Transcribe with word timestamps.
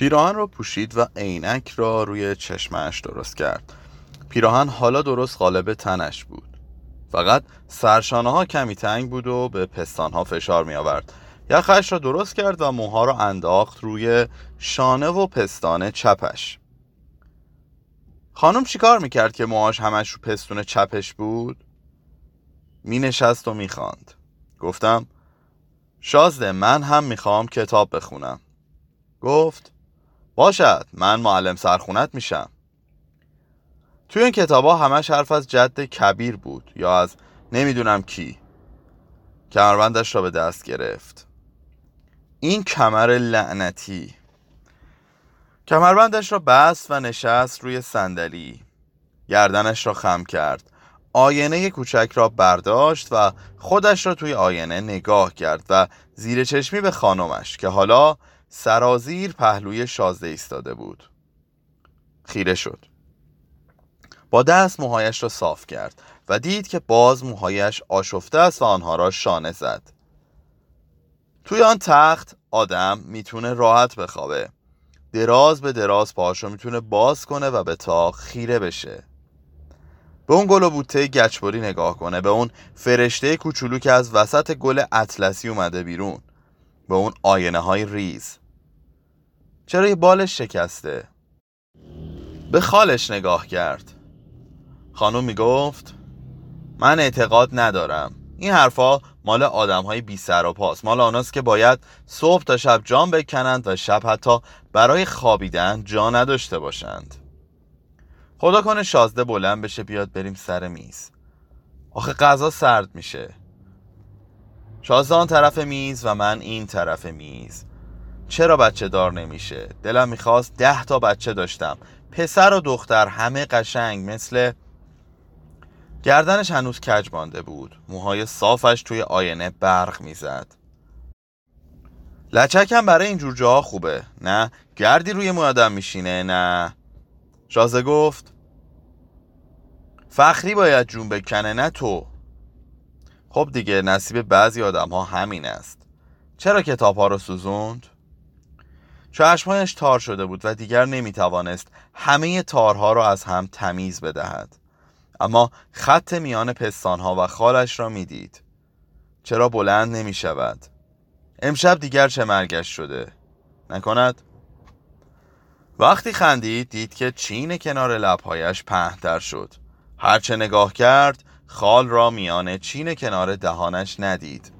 پیراهن 0.00 0.34
را 0.34 0.46
پوشید 0.46 0.98
و 0.98 1.06
عینک 1.16 1.68
را 1.68 2.04
روی 2.04 2.36
چشمش 2.36 3.00
درست 3.00 3.36
کرد. 3.36 3.72
پیراهن 4.28 4.68
حالا 4.68 5.02
درست 5.02 5.38
غالب 5.38 5.74
تنش 5.74 6.24
بود. 6.24 6.56
فقط 7.12 7.44
سرشانه 7.68 8.30
ها 8.30 8.44
کمی 8.44 8.74
تنگ 8.74 9.10
بود 9.10 9.26
و 9.26 9.48
به 9.48 9.66
پستان 9.66 10.12
ها 10.12 10.24
فشار 10.24 10.64
می 10.64 10.74
آورد 10.74 11.12
یخش 11.50 11.92
را 11.92 11.98
درست 11.98 12.36
کرد 12.36 12.60
و 12.60 12.72
موها 12.72 13.04
را 13.04 13.18
انداخت 13.18 13.84
روی 13.84 14.26
شانه 14.58 15.06
و 15.06 15.26
پستان 15.26 15.90
چپش. 15.90 16.58
خانم 18.32 18.64
چیکار 18.64 18.98
می‌کرد 18.98 19.32
که 19.32 19.46
موهاش 19.46 19.80
همش 19.80 20.10
رو 20.10 20.20
پستون 20.22 20.62
چپش 20.62 21.14
بود؟ 21.14 21.64
می 22.84 22.98
نشست 22.98 23.48
و 23.48 23.54
می‌خواند 23.54 24.14
گفتم 24.60 25.06
شازده 26.00 26.52
من 26.52 26.82
هم 26.82 27.04
می‌خوام 27.04 27.46
کتاب 27.46 27.96
بخونم. 27.96 28.40
گفت 29.20 29.72
باشد 30.34 30.86
من 30.92 31.20
معلم 31.20 31.56
سرخونت 31.56 32.14
میشم. 32.14 32.50
توی 34.08 34.22
این 34.22 34.32
کتاب 34.32 34.64
ها 34.64 34.76
همش 34.76 35.10
حرف 35.10 35.32
از 35.32 35.46
جد 35.46 35.80
کبیر 35.80 36.36
بود 36.36 36.72
یا 36.76 36.98
از 36.98 37.16
نمی‌دونم 37.52 38.02
کی. 38.02 38.38
کمربندش 39.52 40.14
را 40.14 40.22
به 40.22 40.30
دست 40.30 40.64
گرفت. 40.64 41.26
این 42.40 42.62
کمر 42.62 43.18
لعنتی. 43.18 44.14
کمربندش 45.68 46.32
را 46.32 46.38
بست 46.38 46.90
و 46.90 47.00
نشست 47.00 47.64
روی 47.64 47.80
صندلی. 47.80 48.60
گردنش 49.28 49.86
را 49.86 49.94
خم 49.94 50.24
کرد. 50.24 50.70
آینه 51.12 51.70
کوچک 51.70 52.10
را 52.14 52.28
برداشت 52.28 53.08
و 53.10 53.32
خودش 53.58 54.06
را 54.06 54.14
توی 54.14 54.34
آینه 54.34 54.80
نگاه 54.80 55.34
کرد 55.34 55.62
و 55.70 55.88
زیر 56.14 56.44
چشمی 56.44 56.80
به 56.80 56.90
خانمش 56.90 57.56
که 57.56 57.68
حالا 57.68 58.16
سرازیر 58.52 59.32
پهلوی 59.32 59.86
شازده 59.86 60.26
ایستاده 60.26 60.74
بود. 60.74 61.10
خیره 62.24 62.54
شد. 62.54 62.86
با 64.30 64.42
دست 64.42 64.80
موهایش 64.80 65.22
را 65.22 65.28
صاف 65.28 65.66
کرد 65.66 66.02
و 66.28 66.38
دید 66.38 66.68
که 66.68 66.78
باز 66.78 67.24
موهایش 67.24 67.82
آشفته 67.88 68.38
است 68.38 68.62
و 68.62 68.64
آنها 68.64 68.96
را 68.96 69.10
شانه 69.10 69.52
زد. 69.52 69.82
توی 71.44 71.62
آن 71.62 71.78
تخت 71.78 72.36
آدم 72.50 72.98
می‌تونه 72.98 73.54
راحت 73.54 73.96
بخوابه. 73.96 74.48
دراز 75.12 75.60
به 75.60 75.72
دراز 75.72 76.14
پاهاشو 76.14 76.48
می‌تونه 76.48 76.80
باز 76.80 77.26
کنه 77.26 77.50
و 77.50 77.64
به 77.64 77.76
تا 77.76 78.10
خیره 78.10 78.58
بشه. 78.58 79.04
به 80.26 80.34
اون 80.34 80.46
گل 80.46 80.62
و 80.62 80.70
بوته 80.70 81.06
گچبری 81.06 81.60
نگاه 81.60 81.98
کنه. 81.98 82.20
به 82.20 82.28
اون 82.28 82.50
فرشته 82.74 83.36
کوچولو 83.36 83.78
که 83.78 83.92
از 83.92 84.14
وسط 84.14 84.54
گل 84.54 84.82
اطلسی 84.92 85.48
اومده 85.48 85.82
بیرون. 85.82 86.18
به 86.90 86.96
اون 86.96 87.12
آینه 87.22 87.58
های 87.58 87.84
ریز. 87.84 88.38
چرا 89.66 89.88
یه 89.88 89.94
بالش 89.94 90.38
شکسته؟ 90.38 91.08
به 92.52 92.60
خالش 92.60 93.10
نگاه 93.10 93.46
کرد. 93.46 93.92
خانم 94.92 95.24
می‌گفت 95.24 95.94
من 96.78 97.00
اعتقاد 97.00 97.48
ندارم. 97.52 98.14
این 98.38 98.52
حرفا 98.52 99.00
مال 99.24 99.42
آدم 99.42 99.82
های 99.82 100.00
بی 100.00 100.16
سر 100.16 100.46
و 100.46 100.52
پاس. 100.52 100.84
مال 100.84 101.00
آناست 101.00 101.32
که 101.32 101.42
باید 101.42 101.78
صبح 102.06 102.42
تا 102.42 102.56
شب 102.56 102.82
جان 102.84 103.10
بکنند 103.10 103.66
و 103.66 103.76
شب 103.76 104.02
حتی 104.04 104.38
برای 104.72 105.04
خوابیدن 105.04 105.84
جا 105.84 106.10
نداشته 106.10 106.58
باشند. 106.58 107.14
خدا 108.38 108.62
کنه 108.62 108.82
شازده 108.82 109.24
بلند 109.24 109.62
بشه 109.62 109.82
بیاد 109.82 110.12
بریم 110.12 110.34
سر 110.34 110.68
میز. 110.68 111.10
آخه 111.90 112.12
غذا 112.12 112.50
سرد 112.50 112.94
میشه. 112.94 113.39
شازده 114.82 115.14
آن 115.14 115.26
طرف 115.26 115.58
میز 115.58 116.06
و 116.06 116.14
من 116.14 116.40
این 116.40 116.66
طرف 116.66 117.06
میز. 117.06 117.64
چرا 118.28 118.56
بچه 118.56 118.88
دار 118.88 119.12
نمیشه؟ 119.12 119.68
دلم 119.82 120.08
می‌خواست 120.08 120.56
ده 120.56 120.84
تا 120.84 120.98
بچه 120.98 121.34
داشتم. 121.34 121.78
پسر 122.12 122.54
و 122.54 122.60
دختر 122.60 123.06
همه 123.06 123.46
قشنگ 123.46 124.10
مثل 124.10 124.52
گردنش 126.02 126.50
هنوز 126.50 126.80
کج 126.80 127.08
مانده 127.12 127.42
بود. 127.42 127.76
موهای 127.88 128.26
صافش 128.26 128.82
توی 128.82 129.02
آینه 129.02 129.50
برق 129.50 130.00
می‌زد. 130.00 130.46
لچکم 132.32 132.86
برای 132.86 133.06
اینجور 133.06 133.34
جاها 133.34 133.62
خوبه. 133.62 134.02
نه 134.20 134.50
گردی 134.76 135.12
روی 135.12 135.30
مو 135.30 135.42
آدم 135.42 135.72
میشینه 135.72 136.22
نه. 136.22 136.74
شازه 137.48 137.82
گفت 137.82 138.32
فخری 140.08 140.54
باید 140.54 140.86
جون 140.86 141.08
بکنه 141.08 141.52
نه 141.52 141.70
تو. 141.70 142.06
خب 143.32 143.50
دیگه 143.52 143.82
نصیب 143.82 144.22
بعضی 144.22 144.62
آدم 144.62 144.88
ها 144.88 145.04
همین 145.04 145.44
است. 145.44 145.78
چرا 146.38 146.62
کتاب 146.62 146.96
ها 146.96 147.06
رو 147.06 147.18
سوزوند؟ 147.18 147.86
چشمهایش 149.12 149.74
تار 149.74 149.98
شده 149.98 150.26
بود 150.26 150.40
و 150.44 150.54
دیگر 150.54 150.84
نمی‌توانست 150.84 151.68
همه 151.94 152.42
تارها 152.42 152.92
را 152.92 153.08
از 153.08 153.24
هم 153.24 153.48
تمیز 153.52 154.00
بدهد. 154.00 154.56
اما 155.20 155.50
خط 155.72 156.14
میان 156.14 156.52
پستانها 156.52 157.24
و 157.24 157.26
خالش 157.26 157.80
را 157.80 157.88
می‌دید. 157.88 158.42
چرا 159.22 159.48
بلند 159.48 159.96
نمی 159.96 160.14
شود 160.14 160.66
امشب 161.42 161.78
دیگر 161.78 162.08
چه 162.08 162.24
مرگش 162.24 162.76
شده؟ 162.76 163.12
نکند؟ 163.70 164.22
وقتی 165.78 166.12
خندید 166.12 166.68
دید 166.68 166.94
که 166.94 167.12
چین 167.12 167.56
کنار 167.56 167.98
لبهایش 167.98 168.64
پهنتر 168.64 169.18
شد. 169.18 169.54
هرچه 169.98 170.36
نگاه 170.36 170.72
کرد 170.72 171.24
خال 171.52 171.88
را 171.88 172.10
میان 172.10 172.58
چین 172.58 172.94
کنار 172.94 173.36
دهانش 173.36 173.96
ندید. 173.98 174.52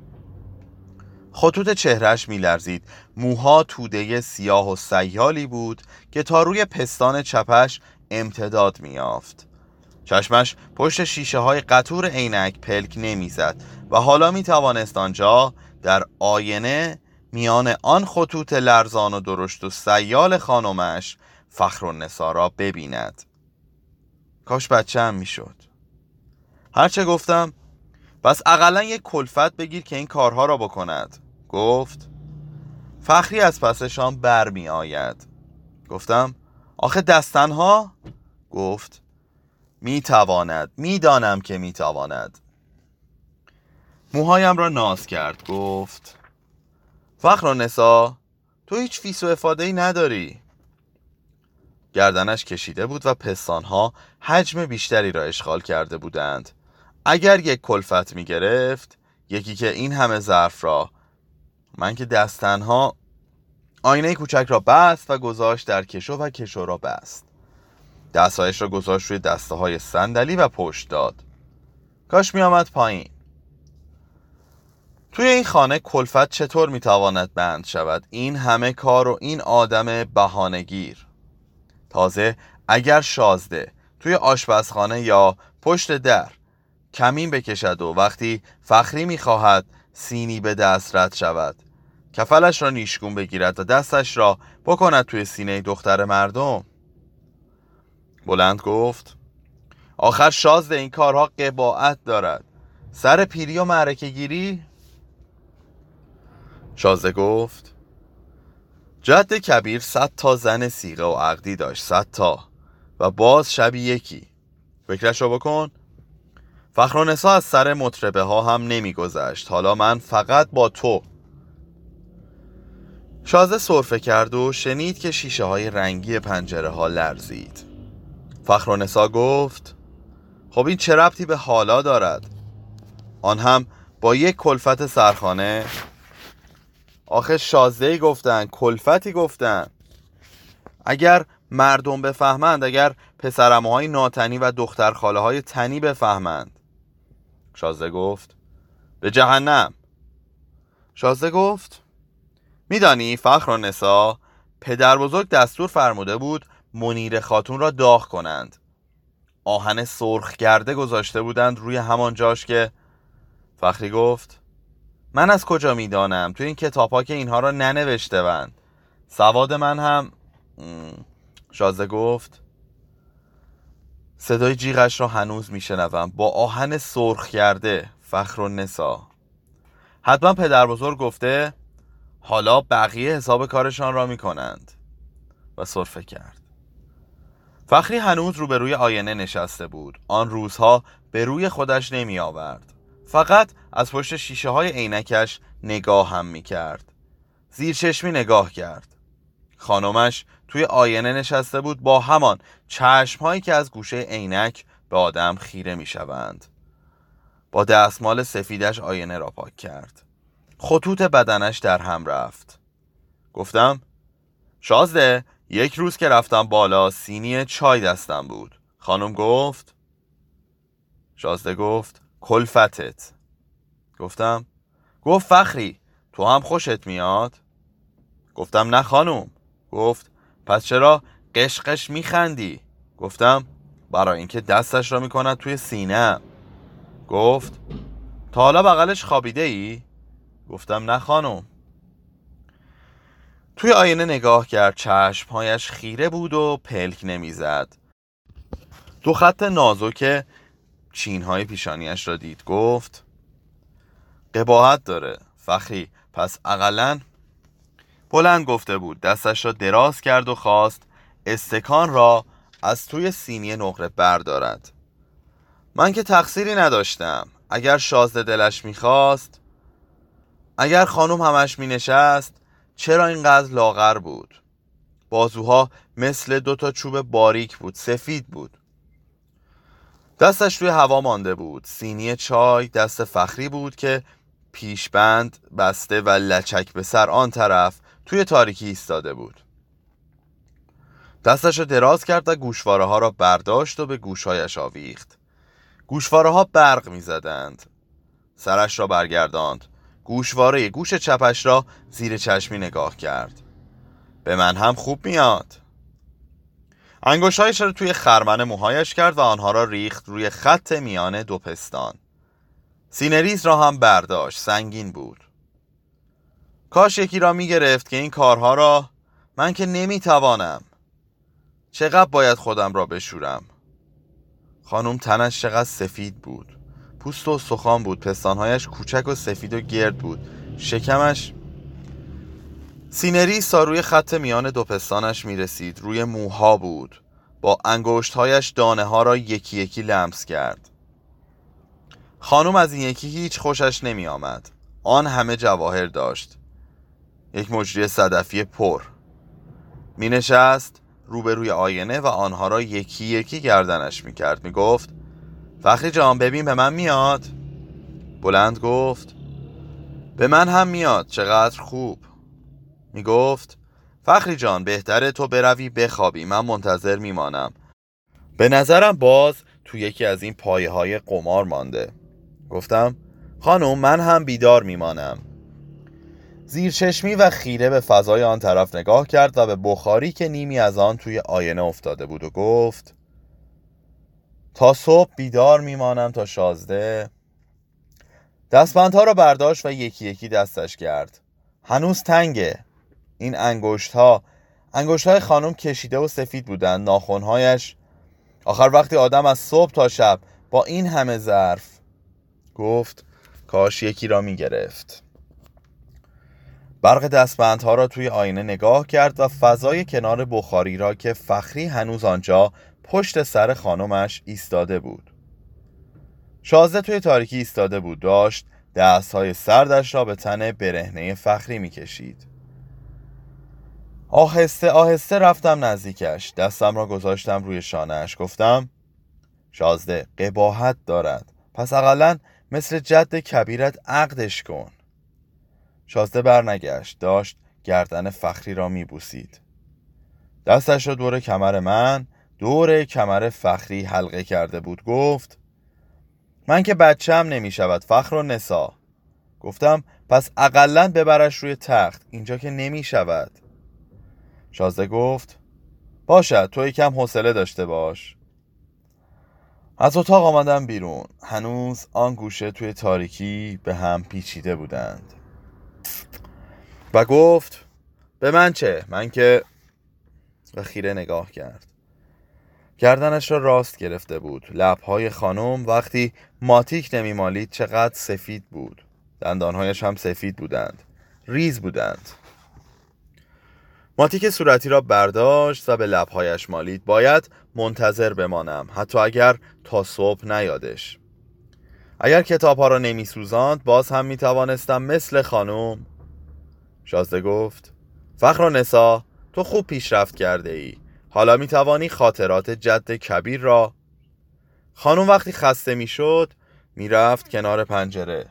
خطوط 1.33 1.71
چهرش 1.71 2.28
میلرزید. 2.28 2.84
موها 3.17 3.62
توده 3.62 4.21
سیاه 4.21 4.71
و 4.71 4.77
سیالی 4.77 5.47
بود 5.47 5.83
که 6.12 6.23
تا 6.23 6.43
روی 6.43 6.65
پستان 6.65 7.23
چپش 7.23 7.81
امتداد 8.11 8.81
میافت 8.81 9.47
چشمش 10.05 10.56
پشت 10.77 11.05
شیشه 11.05 11.39
های 11.39 11.61
قطور 11.61 12.06
عینک 12.06 12.61
پلک 12.61 12.95
نمی‌زد 12.97 13.62
و 13.91 13.97
حالا 13.97 14.31
می 14.31 14.43
توانست 14.43 14.97
آنجا 14.97 15.55
در 15.83 16.05
آینه 16.19 17.00
میان 17.33 17.75
آن 17.83 18.05
خطوط 18.05 18.53
لرزان 18.53 19.15
و 19.15 19.21
درشت 19.21 19.65
و 19.65 19.71
سیال 19.71 20.39
خانمش 20.39 21.17
فخر 21.49 21.87
و 21.87 22.50
ببیند. 22.59 23.23
کاش 24.45 24.69
بچه 24.69 25.00
هم 25.00 25.15
می‌شد. 25.15 25.69
هرچه 26.75 27.04
گفتم 27.04 27.53
بس 28.25 28.42
اقلا 28.47 28.82
یک 28.82 29.03
کلفت 29.03 29.56
بگیر 29.56 29.82
که 29.82 29.97
این 29.97 30.06
کارها 30.06 30.47
را 30.47 30.56
بکند. 30.56 31.16
گفت 31.48 32.08
فخری 33.00 33.41
از 33.41 33.60
پسشان 33.60 34.16
بر 34.16 34.48
می 34.48 34.69
آید 34.69 35.26
گفتم 35.88 36.34
آخه 36.76 37.00
دستنها 37.00 37.92
گفت 38.50 39.03
می 39.81 40.00
تواند 40.00 40.70
می 40.76 40.98
دانم 40.98 41.41
که 41.41 41.58
می 41.58 41.72
تواند 41.72 42.38
موهایم 44.14 44.56
را 44.56 44.69
ناز 44.69 45.06
کرد. 45.06 45.47
گفت 45.48 46.19
فخرالنسا 47.19 48.16
تو 48.66 48.76
هیچ 48.76 49.00
فیس 49.00 49.22
و 49.22 49.26
افاده 49.26 49.64
ای 49.64 49.72
نداری. 49.72 50.41
گردنش 51.92 52.44
کشیده 52.44 52.87
بود 52.87 53.06
و 53.06 53.14
پستانها 53.14 53.92
حجم 54.20 54.66
بیشتری 54.66 55.12
را 55.12 55.22
اشغال 55.22 55.60
کرده 55.60 55.98
بودند. 55.98 56.50
اگر 57.05 57.41
یک 57.41 57.61
کلفت 57.61 58.16
می 58.16 58.25
گرفت 58.25 58.99
یکی 59.28 59.55
که 59.55 59.71
این 59.71 59.93
همه 59.93 60.21
ظرف 60.21 60.65
را 60.65 60.91
من 61.78 61.94
که 61.94 62.05
دستهام 62.05 62.97
آینه 63.83 64.15
کوچک 64.15 64.47
را 64.49 64.61
بست 64.61 65.11
و 65.11 65.19
گذاشت 65.19 65.69
در 65.69 65.84
کشو 65.84 66.15
و 66.15 66.31
کشو 66.31 66.65
را 66.66 66.77
بست. 66.77 67.25
دستهایش 68.15 68.62
را 68.62 68.69
گذاشت 68.69 69.06
روی 69.06 69.19
دسته 69.19 69.55
های 69.55 69.78
صندلی 69.78 70.37
و 70.37 70.49
پشت 70.49 70.88
داد. 70.88 71.15
کاش 72.09 72.34
می 72.34 72.43
آمد 72.43 72.71
پایین. 72.71 73.11
توی 75.12 75.27
این 75.27 75.44
خانه 75.44 75.78
کلفت 75.78 76.31
چطور 76.31 76.69
می 76.69 76.81
تواند 76.81 77.34
بند 77.34 77.67
شود؟ 77.67 78.06
این 78.11 78.37
همه 78.37 78.72
کار 78.72 79.09
و 79.09 79.19
این 79.21 79.41
آدم 79.41 80.05
بهانهگیر. 80.05 81.06
تازه 81.91 82.37
اگر 82.69 83.00
شازده 83.00 83.73
توی 84.00 84.14
آشپزخانه 84.14 85.00
یا 85.00 85.37
پشت 85.62 85.97
در 85.97 86.29
کمین 86.94 87.31
بکشد 87.31 87.82
و 87.82 87.94
وقتی 87.94 88.42
فخری 88.62 89.04
می‌خواهد 89.04 89.66
سینی 89.92 90.40
به 90.40 90.54
دست 90.54 90.96
رد 90.96 91.14
شود. 91.14 91.56
کفلش 92.12 92.62
را 92.62 92.70
نیشگون 92.70 93.14
بگیرد 93.14 93.60
و 93.60 93.64
دستش 93.64 94.16
را 94.16 94.38
بکند 94.66 95.04
توی 95.04 95.25
سینه 95.25 95.60
دختر 95.60 96.04
مردم. 96.04 96.64
بلند 98.26 98.60
گفت 98.60 99.16
آخر 99.96 100.31
شازده 100.31 100.76
این 100.76 100.90
کارها 100.90 101.31
قباعت 101.38 101.98
دارد. 102.04 102.44
سر 102.92 103.25
پیری 103.25 103.58
و 103.58 103.64
معرکه 103.64 104.08
گیری؟ 104.08 104.62
شازده 106.76 107.12
گفت 107.12 107.75
جد 109.02 109.32
کبیر 109.32 109.81
صد 109.81 110.12
تا 110.16 110.37
زن 110.37 110.69
سیغه 110.69 111.04
و 111.04 111.12
عقدی 111.12 111.56
داشت 111.56 111.82
صد 111.82 112.06
تا. 112.12 112.48
و 113.00 113.10
باز 113.10 113.52
شبی 113.52 113.81
یکی. 113.81 114.28
فکرش 114.87 115.22
رو 115.22 115.31
بکن. 115.31 115.70
فخرانسا 116.72 117.31
از 117.31 117.44
سر 117.44 117.75
مطربه 117.75 118.22
ها 118.22 118.43
هم 118.55 118.62
نمیگذشت. 118.62 119.50
حالا 119.50 119.75
من 119.75 119.99
فقط 119.99 120.49
با 120.52 120.69
تو. 120.69 121.02
شازده 123.25 123.58
صرفه 123.58 124.00
کرد 124.00 124.34
و 124.34 124.52
شنید 124.52 124.99
که 124.99 125.11
شیشه 125.11 125.44
های 125.44 125.70
رنگی 125.70 126.19
پنجره 126.19 126.69
ها 126.69 126.87
لرزید 126.87 127.64
فخر 128.44 129.08
گفت 129.08 129.75
خب 130.50 130.67
این 130.67 130.76
چه 130.76 130.94
ربطی 130.94 131.26
به 131.26 131.37
حالا 131.37 131.82
دارد؟ 131.82 132.26
آن 133.23 133.38
هم 133.38 133.66
با 134.00 134.14
یک 134.14 134.37
کلفت 134.37 134.87
سرخانه. 134.87 135.64
آخه 137.06 137.38
شازده 137.38 137.99
گفتن 137.99 138.46
کلفتی 138.46 139.12
گفتن. 139.12 139.66
اگر 140.87 141.25
مردم 141.50 142.02
بفهمند 142.02 142.64
اگر 142.64 142.94
پسرمه 143.19 143.70
های 143.70 143.88
ناتنی 143.88 144.38
و 144.38 144.50
دختر 144.50 144.93
خاله 144.93 145.20
های 145.20 145.43
تنی 145.43 145.81
بفهمند. 145.81 146.60
شازده 147.61 147.91
گفت. 147.91 148.37
به 149.01 149.11
جهنم. 149.11 149.75
شازده 150.95 151.31
گفت 151.31 151.83
میدانی 152.69 153.17
فخر 153.17 153.51
و 153.51 153.57
نسا 153.57 154.19
پدر 154.61 154.99
بزرگ 154.99 155.29
دستور 155.29 155.69
فرموده 155.69 156.17
بود 156.17 156.47
منیر 156.75 157.21
خاتون 157.21 157.61
را 157.61 157.71
داغ 157.71 158.09
کنند. 158.09 158.57
آهن 159.45 159.85
سرخ 159.85 160.33
کرده 160.33 160.75
گذاشته 160.75 161.23
بودند 161.23 161.59
روی 161.59 161.77
همان 161.77 162.15
جاش 162.15 162.47
که 162.47 162.73
فخری 163.61 163.91
گفت 163.91 164.41
من 165.15 165.31
از 165.31 165.45
کجا 165.45 165.75
می‌دانم؟ 165.75 166.33
تو 166.33 166.45
این 166.45 166.55
کتاب 166.55 166.91
ها 166.91 167.03
که 167.03 167.15
اینها 167.15 167.41
را 167.41 167.51
ننوشته 167.51 168.23
بند 168.23 168.53
سواد 169.09 169.53
من 169.53 169.79
هم 169.79 170.12
شازده 171.53 171.87
گفت 171.87 172.39
صدای 174.22 174.56
جیغش 174.56 175.00
را 175.00 175.08
هنوز 175.08 175.52
میشنوم. 175.52 176.12
با 176.17 176.31
آهن 176.31 176.78
سرخ 176.78 177.28
کرده 177.28 177.90
فخر 178.00 178.40
و 178.40 178.49
نسا. 178.49 179.06
حتما 180.02 180.34
پدر 180.34 180.67
بزرگ 180.67 180.99
گفته 180.99 181.55
حالا 182.20 182.61
بقیه 182.61 183.17
حساب 183.17 183.46
کارشان 183.46 183.94
را 183.94 184.06
می‌کنند. 184.06 184.72
و 185.58 185.64
صرفه 185.64 186.02
کرد. 186.02 186.40
فخری 187.67 187.96
هنوز 187.96 188.37
روبروی 188.37 188.75
آینه 188.75 189.14
نشسته 189.14 189.67
بود. 189.67 190.00
آن 190.08 190.31
روزها 190.31 190.84
به 191.11 191.25
روی 191.25 191.49
خودش 191.49 191.93
نمی 191.93 192.19
آورد 192.19 192.73
فقط 193.06 193.50
از 193.73 193.93
پشت 193.93 194.16
شیشه 194.16 194.49
های 194.50 194.69
عینکش 194.69 195.40
نگاه 195.62 196.11
هم 196.11 196.26
می 196.26 196.43
کرد 196.43 196.93
زیر 197.50 197.75
چشمی 197.75 198.11
نگاه 198.11 198.50
کرد. 198.50 198.96
خانمش 199.61 200.25
توی 200.49 200.65
آینه 200.65 201.12
نشسته 201.12 201.61
بود 201.61 201.81
با 201.81 202.01
همان 202.01 202.39
چشم 202.69 203.21
هایی 203.21 203.41
که 203.41 203.55
از 203.55 203.71
گوشه 203.71 203.97
عینک 203.97 204.65
به 204.89 204.97
آدم 204.97 205.35
خیره 205.35 205.75
می 205.75 205.87
شوند 205.87 206.45
با 207.53 207.65
دستمال 207.65 208.23
سفیدش 208.23 208.79
آینه 208.79 209.19
را 209.19 209.27
پاک 209.27 209.57
کرد. 209.57 210.03
خطوط 210.59 211.03
بدنش 211.03 211.59
در 211.59 211.83
هم 211.83 212.07
رفت. 212.07 212.59
گفتم 213.33 213.81
شازده 214.61 215.25
یک 215.49 215.75
روز 215.75 215.97
که 215.97 216.09
رفتم 216.09 216.43
بالا 216.43 216.91
سینی 216.91 217.45
چای 217.45 217.81
دستم 217.81 218.29
بود. 218.29 218.61
خانم 218.79 219.12
گفت 219.12 219.75
شازده 221.17 221.55
گفت 221.55 222.03
کلفتت. 222.21 223.12
گفتم 223.99 224.47
گفت 225.03 225.27
فخری 225.27 225.81
تو 226.12 226.25
هم 226.27 226.41
خوشت 226.41 226.87
میاد؟ 226.87 227.37
گفتم 228.35 228.75
نه 228.75 228.83
خانم. 228.83 229.31
گفت 229.72 230.11
پس 230.46 230.64
چرا 230.64 231.02
قشقش 231.34 231.90
میخندی؟ 231.90 232.61
گفتم 232.99 233.44
برای 233.90 234.19
اینکه 234.19 234.40
دستش 234.40 234.93
را 234.93 235.00
می‌کند 235.00 235.37
توی 235.37 235.56
سینه. 235.56 236.19
گفت 237.08 237.61
تا 238.32 238.40
حالا 238.40 238.62
بغلش 238.62 239.05
خوابیده 239.05 239.40
ای؟ 239.40 239.82
گفتم 240.49 240.90
نه 240.90 240.99
خانم. 240.99 241.43
توی 243.56 243.72
آینه 243.72 244.05
نگاه 244.05 244.46
کرد 244.46 244.75
چشمهایش 244.75 245.70
خیره 245.70 246.08
بود 246.08 246.34
و 246.34 246.61
پلک 246.64 247.00
نمی‌زد. 247.02 247.76
دو 249.02 249.12
خط 249.12 249.43
نازک 249.43 250.25
چینهای 250.93 251.44
پیشانیش 251.44 252.08
را 252.08 252.16
دید. 252.16 252.44
گفت 252.44 253.05
قباحت 254.34 254.84
داره 254.84 255.19
فخری 255.37 255.88
پس 256.12 256.38
اقلا 256.44 257.00
بلند 258.11 258.45
گفته 258.47 258.79
بود 258.79 259.01
دستش 259.01 259.45
را 259.45 259.53
دراز 259.53 260.01
کرد 260.01 260.29
و 260.29 260.35
خواست 260.35 260.83
استکان 261.27 261.91
را 261.91 262.25
از 262.62 262.87
توی 262.87 263.11
سینی 263.11 263.57
نقره 263.57 263.89
بردارد. 263.89 264.73
من 265.75 265.93
که 265.93 266.03
تقصیری 266.03 266.55
نداشتم. 266.55 267.29
اگر 267.51 267.79
شازده 267.79 268.23
دلش 268.23 268.65
می‌خواست 268.65 269.41
اگر 270.59 270.85
خانم 270.85 271.21
همش 271.21 271.59
مینشست 271.59 272.35
چرا 272.77 273.07
اینقدر 273.07 273.49
لاغر 273.49 273.99
بود؟ 273.99 274.35
بازوها 275.09 275.71
مثل 275.97 276.41
دو 276.41 276.57
تا 276.57 276.73
چوب 276.73 277.03
باریک 277.03 277.57
بود 277.57 277.75
سفید 277.75 278.27
بود. 278.27 278.57
دستش 280.21 280.57
روی 280.57 280.71
هوا 280.71 281.01
مانده 281.01 281.35
بود. 281.35 281.65
سینی 281.65 282.17
چای 282.17 282.69
دست 282.69 283.05
فخری 283.05 283.49
بود 283.49 283.77
که 283.77 284.03
پیشبند 284.53 285.37
بسته 285.59 286.01
و 286.01 286.09
لچک 286.09 286.73
به 286.73 286.83
سر 286.83 287.11
آن 287.11 287.31
طرف 287.31 287.81
توی 288.11 288.25
تاریکی 288.25 288.67
ایستاده 288.67 289.15
بود. 289.15 289.41
دستش 291.25 291.59
را 291.59 291.65
دراز 291.65 292.05
کرد 292.05 292.29
و 292.29 292.35
گوشواره 292.35 292.85
ها 292.85 292.99
را 292.99 293.11
برداشت 293.11 293.81
و 293.81 293.87
به 293.87 293.97
گوشهایش 293.97 294.59
آویخت. 294.59 295.19
گوشواره 295.87 296.31
ها 296.31 296.45
برق 296.45 296.89
می 296.89 297.01
زدند 297.01 297.62
سرش 298.37 298.79
را 298.79 298.87
برگرداند. 298.87 299.65
گوشواره 300.05 300.69
گوش 300.69 300.95
چپش 300.95 301.47
را 301.47 301.65
زیر 301.91 302.17
چشمی 302.17 302.59
نگاه 302.59 302.97
کرد. 302.97 303.43
به 304.25 304.37
من 304.37 304.57
هم 304.57 304.75
خوب 304.75 305.07
میاد. 305.07 305.55
انگشتهایش 307.02 307.61
را 307.61 307.73
توی 307.73 307.93
خرمن 307.93 308.45
موهایش 308.45 308.95
کرد 308.95 309.19
و 309.19 309.21
آنها 309.21 309.51
را 309.51 309.65
ریخت 309.65 310.09
روی 310.09 310.31
خط 310.31 310.73
میان 310.73 311.23
دو 311.23 311.39
پستان. 311.39 311.95
سینه‌ریز 312.91 313.47
را 313.47 313.62
هم 313.62 313.79
برداشت. 313.79 314.39
سنگین 314.39 314.93
بود. 314.93 315.30
کاش 316.70 316.99
یکی 316.99 317.19
را 317.19 317.32
می 317.32 317.49
گرفت 317.49 317.88
که 317.88 317.96
این 317.96 318.11
کارها 318.11 318.55
را 318.55 318.90
من 319.37 319.52
که 319.52 319.67
نمی 319.67 320.00
توانم 320.00 320.62
چقدر 321.70 322.11
باید 322.11 322.38
خودم 322.38 322.72
را 322.72 322.87
بشورم؟ 322.87 323.44
خانم 324.64 324.96
تنش 324.96 325.40
چقدر 325.40 325.64
سفید 325.64 326.22
بود. 326.22 326.58
پوست 327.00 327.28
و 327.28 327.38
سخان 327.38 327.82
بود 327.82 328.00
پستانهایش 328.00 328.69
کوچک 328.69 329.08
و 329.08 329.14
سفید 329.14 329.55
و 329.55 329.61
گرد 329.61 329.99
بود. 329.99 330.19
شکمش 330.58 331.32
سینری 332.90 333.40
روی 333.52 333.82
خط 333.82 334.14
میان 334.14 334.50
دو 334.50 334.64
پستانش 334.64 335.25
می 335.25 335.37
رسید 335.37 335.78
روی 335.78 336.04
موها 336.04 336.56
بود. 336.56 337.02
با 337.40 337.59
انگشتهایش 337.64 338.49
دانه 338.49 338.85
ها 338.85 339.02
را 339.02 339.16
یکی 339.16 339.56
یکی 339.56 339.83
لمس 339.83 340.25
کرد. 340.25 340.71
خانم 342.18 342.56
از 342.56 342.73
این 342.73 342.83
یکی 342.83 343.09
هیچ 343.09 343.38
خوشش 343.38 343.85
نمی 343.85 344.06
آمد 344.06 344.50
آن 344.83 345.06
همه 345.06 345.37
جواهر 345.37 345.87
داشت. 345.87 346.39
یک 347.34 347.52
مجری 347.52 347.88
صدفی 347.88 348.44
پر. 348.44 348.82
می 349.96 350.08
نشست 350.08 350.80
روبروی 351.06 351.50
آینه 351.50 352.00
و 352.00 352.06
آنها 352.06 352.49
را 352.49 352.60
یکی 352.60 353.04
یکی 353.04 353.40
گردنش 353.40 354.04
می 354.04 354.14
کرد 354.14 354.44
می 354.44 354.50
گفت 354.50 354.90
فخری 355.62 355.90
جان 355.90 356.18
ببین 356.18 356.44
به 356.44 356.54
من 356.54 356.72
میاد. 356.72 357.25
بلند 358.22 358.58
گفت 358.58 359.14
به 360.16 360.26
من 360.26 360.49
هم 360.49 360.68
میاد 360.68 361.06
چقدر 361.06 361.60
خوب. 361.60 361.99
می 362.92 363.02
گفت 363.02 363.58
فخری 364.02 364.37
جان 364.37 364.64
بهتره 364.64 365.12
تو 365.12 365.28
بروی 365.28 365.68
بخوابی. 365.68 366.25
من 366.25 366.40
منتظر 366.40 366.96
میمانم. 366.96 367.52
به 368.37 368.49
نظرم 368.49 368.92
باز 368.92 369.34
تو 369.64 369.78
یکی 369.78 370.04
از 370.04 370.22
این 370.22 370.34
پایه 370.34 370.70
های 370.70 370.99
قمار 370.99 371.44
مانده. 371.44 371.92
گفتم 372.50 372.96
خانم 373.40 373.78
من 373.78 374.00
هم 374.00 374.25
بیدار 374.25 374.62
میمانم. 374.62 375.18
چشمی 376.50 377.14
و 377.14 377.30
خیره 377.30 377.71
به 377.71 377.80
فضای 377.80 378.23
آن 378.23 378.38
طرف 378.38 378.75
نگاه 378.75 379.07
کرد 379.07 379.38
و 379.38 379.47
به 379.47 379.57
بخاری 379.57 380.12
که 380.12 380.28
نیمی 380.28 380.59
از 380.59 380.78
آن 380.78 380.97
توی 380.97 381.19
آینه 381.19 381.62
افتاده 381.62 382.07
بود 382.07 382.25
و 382.25 382.30
گفت 382.30 382.95
تا 384.54 384.73
صبح 384.73 385.14
بیدار 385.16 385.61
میمانم 385.61 386.11
تا 386.11 386.26
شازده. 386.26 387.11
دستبندها 388.50 389.04
را 389.04 389.14
برداشت 389.14 389.66
و 389.66 389.73
یکی 389.73 390.04
یکی 390.04 390.28
دستش 390.28 390.76
کرد 390.76 391.21
هنوز 391.64 392.02
تنگه. 392.02 392.64
این 393.19 393.37
انگشت 393.37 393.92
ها 393.92 394.23
انگشت 394.75 395.07
های 395.07 395.21
خانم 395.21 395.54
کشیده 395.54 395.99
و 395.99 396.09
سفید 396.09 396.47
بودند 396.47 396.87
ناخونهایش 396.87 397.76
آخر 398.45 398.71
وقتی 398.73 398.97
آدم 398.97 399.26
از 399.26 399.38
صبح 399.38 399.73
تا 399.73 399.88
شب 399.88 400.21
با 400.50 400.64
این 400.64 400.87
همه 400.87 401.19
ظرف. 401.19 401.64
گفت 402.54 403.04
کاش 403.47 403.83
یکی 403.83 404.07
را 404.07 404.21
می 404.21 404.37
گرفت 404.37 405.10
برق 406.82 407.06
دستبندها 407.06 407.75
را 407.75 407.87
توی 407.87 408.08
آینه 408.08 408.42
نگاه 408.42 408.87
کرد 408.87 409.20
و 409.20 409.28
فضای 409.28 409.84
کنار 409.84 410.25
بخاری 410.25 410.76
را 410.76 410.94
که 410.94 411.12
فخری 411.12 411.66
هنوز 411.66 412.04
آنجا 412.04 412.52
پشت 412.84 413.22
سر 413.22 413.54
خانمش 413.54 414.22
ایستاده 414.25 414.78
بود. 414.80 415.10
شازده 416.42 416.80
توی 416.80 417.00
تاریکی 417.00 417.37
ایستاده 417.37 417.80
بود 417.80 418.00
داشت 418.00 418.46
دست 418.75 419.14
های 419.14 419.34
سردش 419.34 419.94
را 419.94 420.04
به 420.04 420.14
تن 420.14 420.52
برهنه 420.52 421.14
فخری 421.14 421.58
می‌کشید. 421.58 422.26
آهسته 424.08 424.70
آهسته 424.70 425.18
رفتم 425.18 425.64
نزدیکش 425.64 426.34
دستم 426.37 426.76
را 426.76 426.87
گذاشتم 426.87 427.44
روی 427.44 427.62
شانهش 427.62 428.16
گفتم 428.18 428.68
شازده 429.52 430.06
قباحت 430.18 430.76
دارد. 430.87 431.32
پس 431.54 431.72
اقلا 431.72 432.18
مثل 432.52 432.78
جد 432.78 433.14
کبیرت 433.14 433.78
عقدش 433.87 434.42
کن. 434.42 434.70
شازده 435.92 436.23
برنگشت 436.23 436.99
داشت 436.99 437.37
گردن 437.64 438.11
فخری 438.11 438.54
را 438.54 438.68
میبوسید. 438.68 439.40
دستش 440.47 440.87
را 440.87 440.94
دور 440.94 441.20
کمر 441.20 441.61
من 441.61 442.06
دور 442.38 442.85
کمر 442.85 443.28
فخری 443.28 443.82
حلقه 443.82 444.25
کرده 444.25 444.61
بود. 444.61 444.85
گفت 444.85 445.38
من 446.49 446.62
که 446.62 446.75
بچم 446.75 447.14
نمی 447.14 447.50
شود 447.50 447.85
فخر 447.85 448.14
و 448.14 448.23
نسا. 448.23 448.73
گفتم 449.40 449.85
پس 450.09 450.30
اقلا 450.37 450.88
ببرش 450.88 451.37
روی 451.37 451.56
تخت 451.56 452.02
اینجا 452.11 452.38
که 452.38 452.50
نمی 452.50 452.82
شود 452.82 453.30
شازده 454.50 454.87
گفت 454.87 455.38
باشد 456.06 456.49
تو 456.52 456.66
یکم 456.66 456.94
حوصله 456.94 457.32
داشته 457.32 457.66
باش. 457.66 458.16
از 459.78 459.97
اتاق 459.97 460.25
آمدم 460.25 460.66
بیرون. 460.66 461.04
هنوز 461.23 461.87
آن 461.92 462.14
گوشه 462.14 462.50
توی 462.50 462.73
تاریکی 462.73 463.61
به 463.64 463.75
هم 463.75 464.04
پیچیده 464.04 464.56
بودند. 464.56 465.20
و 466.94 467.04
گفت 467.04 467.64
به 468.18 468.30
من 468.30 468.52
چه؟ 468.52 468.84
من 468.88 469.10
که 469.10 469.42
و 470.54 470.62
خیره 470.62 470.92
نگاه 470.92 471.30
کرد. 471.30 471.66
گردنش 472.78 473.30
را 473.30 473.38
راست 473.38 473.76
گرفته 473.76 474.18
بود. 474.18 474.46
لبهای 474.54 475.10
خانم 475.10 475.66
وقتی 475.66 476.12
ماتیک 476.42 476.90
نمیمالید 476.92 477.50
چقدر 477.50 477.94
سفید 477.94 478.44
بود. 478.50 478.84
دندانهایش 479.20 479.82
هم 479.82 479.96
سفید 479.96 480.37
بودند. 480.37 480.82
ریز 481.28 481.60
بودند. 481.60 482.08
ماتیک 483.99 484.30
صورتی 484.30 484.68
را 484.68 484.80
برداشت 484.80 485.68
و 485.68 485.76
به 485.76 485.87
لبهایش 485.87 486.50
مالید. 486.50 486.84
باید 486.84 487.30
منتظر 487.54 488.14
بمانم. 488.14 488.68
حتی 488.75 488.99
اگر 488.99 489.37
تا 489.64 489.82
صبح 489.82 490.26
نیادش. 490.26 491.00
اگر 492.00 492.23
کتاب 492.23 492.59
ها 492.59 492.69
را 492.69 492.78
نمی 492.78 493.04
سوزاند 493.04 493.64
باز 493.64 493.88
هم 493.88 494.04
می 494.04 494.16
توانستم 494.16 494.83
مثل 494.83 495.23
خانم 495.23 495.87
شازده 496.85 497.21
گفت 497.21 497.73
فخر 498.16 498.42
و 498.42 498.50
نسا 498.50 499.04
تو 499.33 499.45
خوب 499.45 499.66
پیشرفت 499.66 500.16
کرده 500.16 500.50
ای 500.50 500.76
حالا 501.11 501.37
می 501.37 501.47
توانی 501.47 501.88
خاطرات 501.88 502.50
جد 502.50 502.90
کبیر 502.90 503.40
را 503.40 503.75
خانم 504.75 505.09
وقتی 505.09 505.33
خسته 505.33 505.75
می 505.75 505.87
شد 505.87 506.33
می 506.76 506.88
رفت 506.88 507.28
کنار 507.28 507.64
پنجره. 507.64 508.26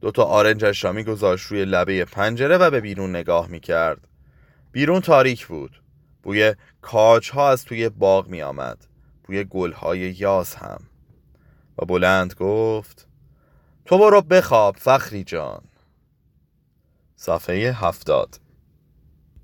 دوتا 0.00 0.24
آرنجش 0.24 0.84
را 0.84 0.92
می 0.92 1.04
گذاشت 1.04 1.46
روی 1.46 1.64
لبه 1.64 2.04
پنجره 2.04 2.58
و 2.58 2.70
به 2.70 2.80
بیرون 2.80 3.10
نگاه 3.10 3.48
می 3.48 3.60
کرد 3.60 4.08
بیرون 4.72 5.00
تاریک 5.00 5.46
بود. 5.46 5.82
بوی 6.22 6.54
کاج 6.82 7.30
ها 7.30 7.50
از 7.50 7.64
توی 7.64 7.88
باغ 7.88 8.28
می 8.28 8.42
آمد 8.42 8.86
بوی 9.24 9.44
گل 9.44 9.72
های 9.72 9.98
یاز 9.98 10.54
هم. 10.54 10.80
و 11.78 11.84
بلند 11.84 12.34
گفت 12.34 13.08
تو 13.84 13.98
برو 13.98 14.22
بخواب 14.22 14.76
فخری 14.76 15.24
جان. 15.24 15.62
صفحه 17.16 17.72
هفتاد. 17.72 18.43